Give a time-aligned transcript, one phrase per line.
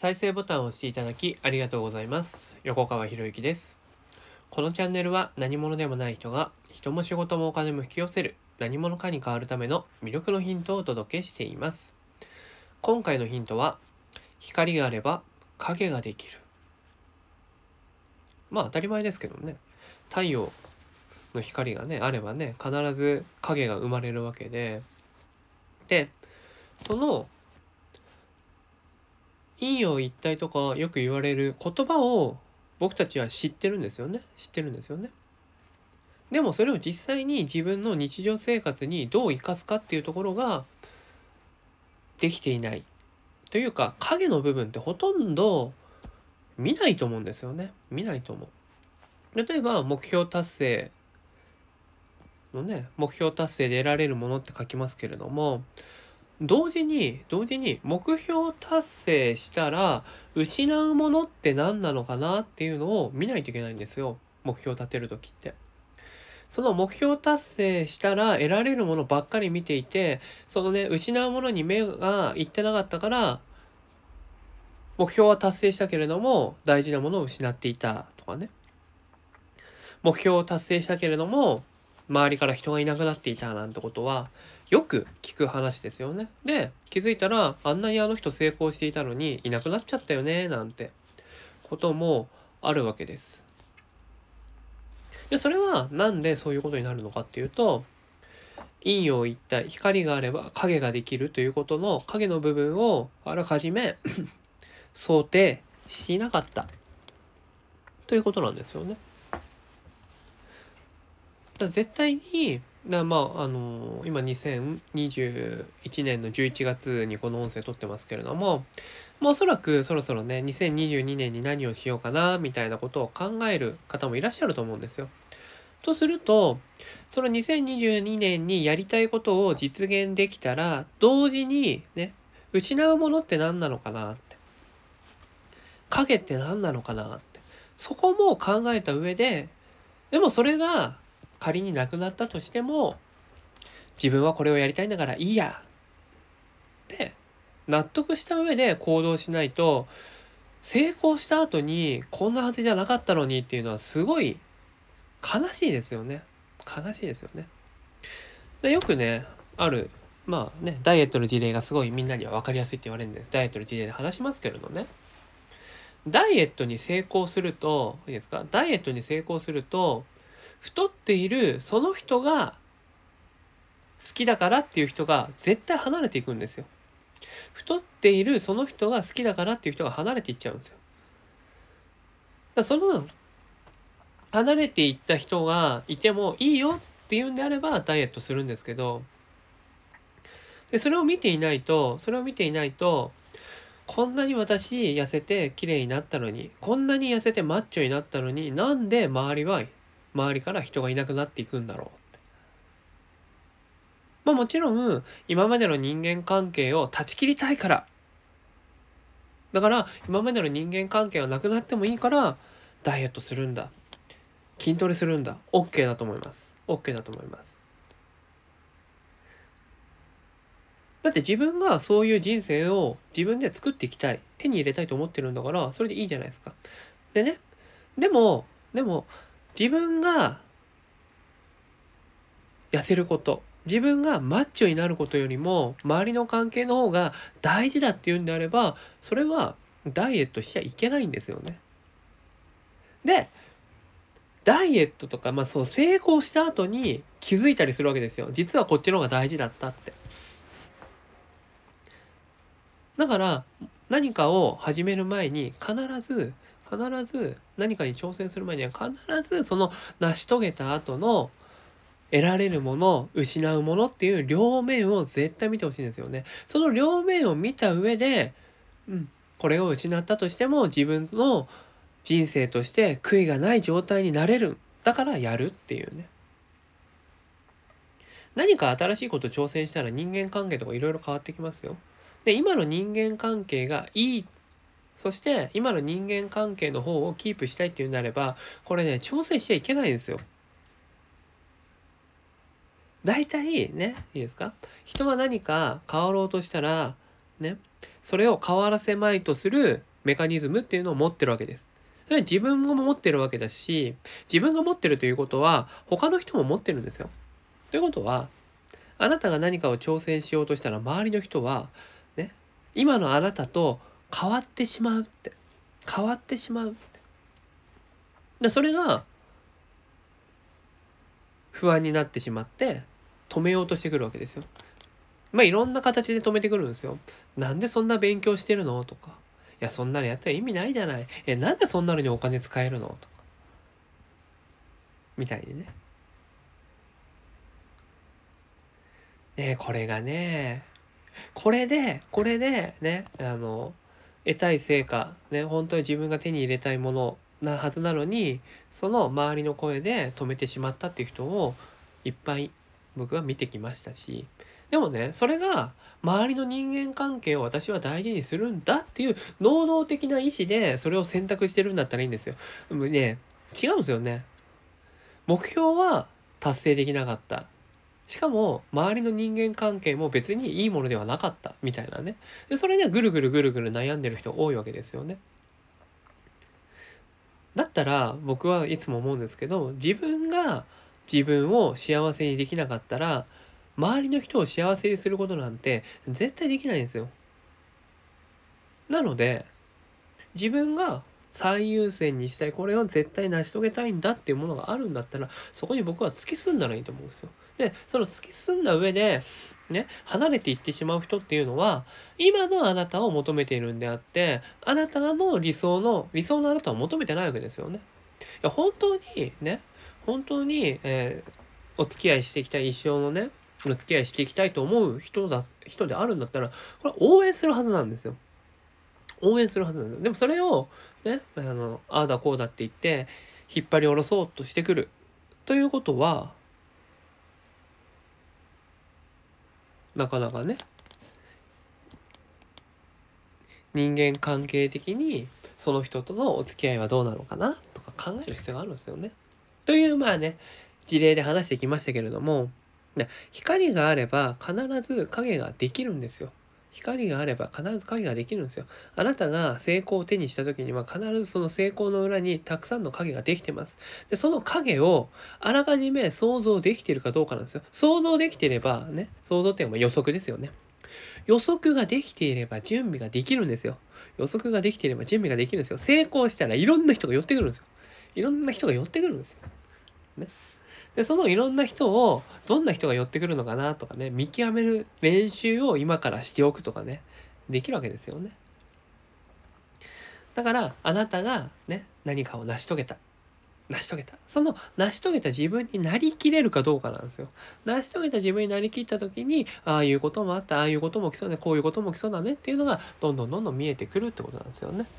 [0.00, 2.56] 再生ボタンを押していただきありがとうございます。
[2.64, 3.76] 横川博之です。
[4.48, 11.92] このチャンネルは何者でもない人が人も仕事もお金も引き寄せる何者かに変わるための魅力のヒントをお届けしています。
[12.80, 13.76] 今回のヒントは
[14.38, 15.20] 光があれば
[15.58, 16.32] 影ができる。
[18.50, 19.56] まあ当たり前ですけどね。
[20.08, 20.50] 太陽
[21.34, 24.80] の光がねあればね必ず影が生まれるわけで
[25.88, 26.08] で
[26.86, 27.26] その
[29.60, 32.38] 陰陽一体とかよく言われる言葉を
[32.78, 34.22] 僕たちは知ってるんですよね。
[34.38, 35.10] 知ってるんですよね。
[36.30, 40.64] でもそれを実際に自分の日常生活にどう生かすかっていうところが
[42.20, 42.84] できていない
[43.50, 45.72] というか影の部分ってほとんど
[46.56, 47.72] 見ないと思うんですよね。
[47.90, 49.44] 見ないと思う。
[49.44, 50.90] 例えば目標達成
[52.54, 55.62] のね目標達成で得られるものって書きますけれども
[56.40, 60.04] 同時に同時に目標達成したら
[60.34, 65.54] 失うものって何なのかなっていうのを見ないといけないんですよ目標を立てる時って。
[66.50, 73.40] その目標達成したら得られるものばっかり見ていてそのね失うものに目がいってなかったから
[74.98, 78.50] 目標は達成したけれども大事なものを失っていたとかね
[80.02, 81.62] 目標を達成したけれども
[82.10, 84.28] 周りから人がいなくなっていたなんてことは
[84.68, 86.28] よく聞く話ですよね。
[86.44, 90.90] で気づいたらあんなにあの人成功していたのにいなくなっちゃったよねなんて
[91.62, 92.28] ことも
[92.60, 93.42] あるわけです。
[95.30, 97.84] でそれはなんでそういうことになるのかっていうと
[98.82, 103.96] 陰陽一体光があれば影ができるということの影の部分をあらかじめ
[104.94, 106.66] 想定しなかった
[108.08, 108.96] ということなんですよね。
[111.60, 115.64] だ絶対にだまああの今2021
[116.02, 118.64] 年の11月にこの音声撮ってますけれども
[119.20, 125.08] もうおそらくそろそろね2022年に何をしようかなみたいなことを考える方もいらっしゃると思うんですよ。
[125.82, 126.58] とすると
[127.10, 132.12] その2022年にやりたいことを実現できたら同時にね
[132.52, 134.36] 失うものって何なのかなって
[135.90, 137.40] 影って何なのかなって
[137.78, 139.48] そこも考えた上で
[140.10, 140.98] でもそれが
[141.40, 142.96] 仮になくなったとしても
[144.02, 147.12] 自分はこれをやりたいんだからいいやって
[147.66, 149.88] 納得した上で行動しないと
[150.62, 154.38] 成功した後にこんなはずじゃなかったのにっていうのはすごい
[155.22, 156.22] 悲しいですよね。
[156.66, 157.46] 悲しいですよね。
[158.62, 159.24] でよくね
[159.56, 159.90] ある
[160.26, 163.32] まあねダイエットの事例がすごいみんなには分かりやすいって言われるんです。
[163.32, 164.86] ダイエットの事例で話しますけれどね。
[166.06, 168.44] ダイエットに成功するといいですか？
[168.50, 170.04] ダイエットに成功すると
[170.60, 172.54] 太っているその人が
[174.06, 176.64] 好きだからっていう人が絶対離れていくんですよ。
[177.52, 180.76] 太っているその人が好きだからっていう人が離れていっちゃうんですよ。
[182.54, 183.06] だその
[184.32, 189.02] 離れていった人がいてもいいよっていうんであればダイエットするんですけど
[190.70, 193.10] でそれを見ていないとそれを見ていないと
[193.86, 199.62] こんなに私痩せて綺麗になったのにこんなに痩せてマッチョになったのになんで周りは
[200.14, 202.18] 周りから人がいなくなっていくんだろうって。
[204.24, 207.86] まあもちろん今までの人間関係を断ち切りたいから。
[209.52, 212.36] だから今までの人間関係はなくなってもいいから
[212.82, 213.70] ダイエットするんだ。
[214.58, 215.38] 筋トレするんだ。
[215.52, 216.48] OK だと思います。
[216.68, 217.50] OK だと思います。
[221.02, 224.20] だって自分がそういう人生を自分で作っていきたい。
[224.38, 226.52] 手に入れたいと思ってるんだからそれでいいじゃないですか。
[227.14, 227.38] でね。
[227.98, 228.44] でも
[228.74, 229.06] でも
[229.58, 230.40] 自分が
[232.72, 237.12] 痩せること自分がマッチョになることよりも周りの関係の方が
[237.42, 239.54] 大事だっていうんであればそれは
[239.86, 241.58] ダイエットしちゃいけないんですよね。
[243.04, 243.28] で
[244.44, 248.30] ダイエットとか、まあ、そう成功した後に気づいたりするわけですよ。
[248.32, 249.92] 実はこっちの方が大事だったって。
[252.96, 253.44] だから
[253.88, 256.32] 何かを始める前に必ず
[256.70, 258.94] 必ず何かに挑戦する前には必
[259.28, 261.30] ずその成し遂げた後の
[262.10, 266.24] 得られるもの失うものっていう両面を絶対見てほしいんですよね。
[266.48, 268.32] その両面を見た上で、
[268.88, 269.08] うん、
[269.38, 271.48] これを失ったとしても自分の
[272.02, 276.08] 人生として悔いがない状態になれるだからやるっていうね。
[278.34, 281.76] 何か新しいこと挑戦したら人間関係とかいろいろ変わってきますよ。
[282.24, 284.24] で今の人間関係がいい
[285.00, 290.20] そして今の人間関係の方をキープしたいっていうんであればこれね調整しちゃいけないんですよ。
[293.04, 294.52] 大体ねいいですか？
[294.84, 296.94] 人は何か変わろうとしたら
[297.38, 297.56] ね
[298.02, 301.64] それを変わらせまいとするメカニズムっていうのを持ってるわけです。
[302.04, 303.94] それは自分も持ってるわけだし、
[304.32, 307.08] 自分が持ってるということは、他の人も持ってるんですよ。
[307.70, 308.28] ということは、
[308.98, 311.68] あなたが何かを挑戦しようとしたら、周りの人は、
[312.16, 312.32] ね、
[312.74, 313.78] 今のあなたと
[314.14, 315.32] 変わってしまうって。
[315.92, 317.00] 変わってしまうって。
[318.40, 319.04] でそれが、
[321.52, 322.82] 不安になってしまって、
[323.28, 324.44] 止めようとしてくるわけですよ。
[325.32, 326.98] まあいろんな形で止めてくるんですよ。
[327.36, 328.84] なんでそんな勉強してるの？
[328.84, 329.10] とか。
[329.60, 331.06] いや、そんなのやったら意味ないじゃない。
[331.26, 332.88] え、なんでそんなのにお金使えるの？
[333.00, 333.22] とか。
[335.16, 335.68] みたいにね。
[339.36, 340.64] ねこれがね、
[341.34, 343.74] これで、これで、ね、あの、
[344.24, 348.40] 得たい成果、ね、本当に自分が手に入れたいものなはずなのに、
[348.70, 351.54] その周りの声で止めてしまったっていう人を
[352.04, 352.50] いっぱい
[352.96, 354.26] 僕は見てきましたし、
[354.70, 355.72] でもね、それが
[356.02, 362.34] 周りの人間関係を私は大事にするんだっていう能動的な意思でそれを選択してるんだったらいいんですよ。
[362.68, 363.18] でもね、
[363.60, 364.24] 違うんですよね。
[365.26, 366.06] 目標は
[366.38, 367.46] 達成できなかった。
[368.10, 372.16] しかも、周りの人間関係も別にいいものではなかったみたいなね。
[372.48, 375.16] でそれでぐるぐるぐるぐる悩んでる人多いわけですよね。
[377.54, 380.64] だったら僕はいつも思うんですけど、自分が
[381.10, 383.26] 自分を幸せにできなかったら、
[383.76, 387.08] 周りの人を幸せにすることなんて絶対できないんですよ。
[388.88, 389.46] なので、
[390.34, 397.28] 自分が最優先にしたい、これを絶対成し遂げたいんだっていうものがあるんだったら、そこに僕は突き進んだらいいと思うんですよ。
[397.58, 399.22] で、その突き進んだ上で、
[399.70, 401.84] ね、離れていってしまう人っていうのは、
[402.18, 407.80] 今のあなたを求めているんであって、あなたの理想の、理想のあなたを求めてないわけですよね。
[408.20, 409.60] いや、本当にね、
[410.06, 411.32] 本当に、えー、
[411.78, 413.30] お付き合いしていきたい一生のね、
[413.66, 416.50] お付き合いしていきたいと思う人だ、人であるんだったら、
[416.82, 418.16] これ応援するはずなんですよ。
[419.20, 420.02] 応援するはずなんですよ。
[420.02, 420.68] でもそれを、
[421.04, 423.06] ね、あの、ああだこうだって言って、
[423.54, 424.88] 引っ張り下ろそうとしてくる。
[425.46, 426.32] ということは、
[429.94, 430.56] なかなかね、
[433.74, 435.28] 人間関係的に
[435.58, 439.12] その人とのお付き合いはどうなのかなとか考える必要があるんですよね。
[439.64, 440.38] というまあね
[440.86, 442.50] 事例で話してきましたけれども
[443.30, 446.32] 光があれば必ず影ができるんですよ。
[446.72, 448.66] 光があれば必ず影ができるんですよ。
[448.96, 453.76] あなたが成功を手にした時には必ずその成功の裏にたくさんの影ができてます。
[454.08, 455.08] で、その影を
[455.40, 457.62] あらかじめ想像できてるかどうかなんですよ。
[457.72, 460.50] 想像できてればね、想像っていうのは予測ですよね。
[461.26, 463.76] 予測ができていれば準備ができるんですよ。
[464.18, 465.78] 予測ができていれば準備ができるんですよ。
[465.78, 467.64] 成功したらいろんな人が寄ってくるんですよ。
[468.14, 469.38] いろんな人が寄ってくるんですよ。
[470.18, 470.28] ね。
[470.96, 477.00] で、そのいろんな人を、どんな人が寄ってくるのかなとかね、見極める練習を今からしておくとかね、
[477.48, 478.30] できるわけですよね。
[480.34, 482.96] だから、あなたがね、何かを成し遂げた。
[483.68, 484.14] 成し遂げた。
[484.26, 487.28] その成し遂げた自分になりきれるかどうかなんですよ。
[487.64, 494.90] 成し遂げた自分になりきった時に、ああいうこともあった、ああいうことも来そうね、こういうことも来そうだねっていうのが、どんどんどんどん見えてくるってことなんですよね。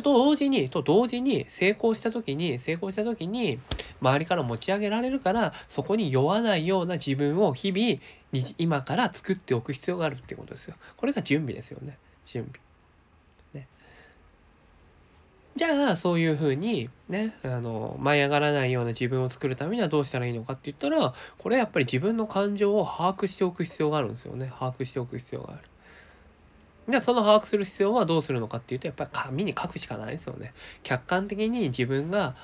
[0.00, 3.64] と同時に、と同時に成功した時に、成功した時に、
[4.00, 8.00] 周りから持ち上げられるから、そこに酔わないような自分を日々、
[8.58, 10.76] 今から作っておく必要があるっていうことですよ。
[10.96, 12.00] これが準備ですよね。
[12.24, 12.52] 準備。
[13.52, 13.70] ね。
[15.56, 24.48] じゃあ、そういうふうに、ね、あの、舞い上がらないような自分を作るためにはどうしたらいいのかって言ったら、これはやっぱり自分の感情を把握しておく必要があるんですよね。
[24.48, 25.71] 把握しておく必要がある。
[26.88, 30.52] で、その把握する必要はどうするのかっていうと、やっぱり紙に書くしかないですよね。
[30.82, 32.34] 客観的に自分が、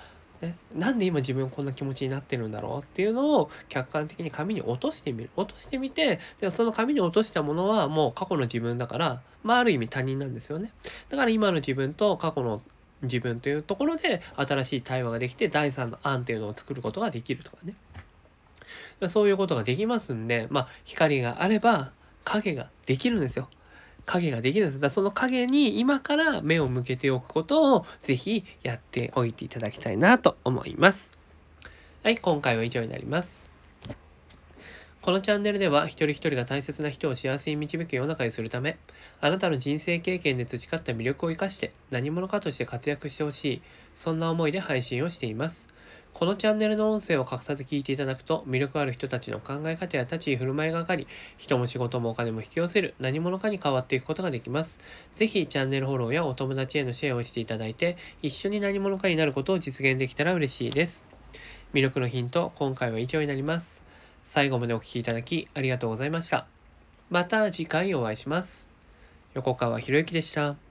[0.40, 5.30] ね、なんで今自分こんな気持ちになってるんだろうっていうのを客観的に紙に落としてみる。
[5.37, 10.73] 落としてみて、でその紙に落としたものはもう過去の自分だから、まあある意味他人なんですよね。
[11.09, 12.62] だから今の自分と過去の
[13.02, 17.75] 自分というところで新しい対話ができて第三の案っていうのを作ることができるとかね。
[19.09, 21.90] そういうことができますんで、まあ光があれば
[22.25, 23.49] 影ができるんですよ。
[24.09, 24.81] 影ができるんです。
[24.81, 31.12] だその影に今から目を向けておくことをぜひやっておいていただきたいなと思います。
[32.03, 33.47] はい、今回は以上になります。
[35.00, 38.79] このチャンネルでは一人一人が大切な人を幸せに導く世の中にするため、
[39.21, 43.62] あなたの人生経験で培った魅力を生かして何者かとして活躍してほしい、
[43.95, 45.69] そんな思いで配信をしています。
[46.15, 54.81] このチャンネルの音声を隠さず聞いていただくと、魅力ある人たちの考え方や立ち居振る舞いが上がり、人も仕事もお金も引き寄せる何者かに変わっていくことができます。
[55.15, 61.05] ぜひチャンネルフォローやお友達へのシェアをしていただいて、一緒に何者かになることを実現できたら嬉しいです。
[61.73, 63.83] 魅力のヒント、今回は以上になります。
[64.25, 66.47] 最後までお聴きいただきありがとうございました。
[67.11, 68.67] また次回お会いします。
[69.35, 70.67] 横川博之でした。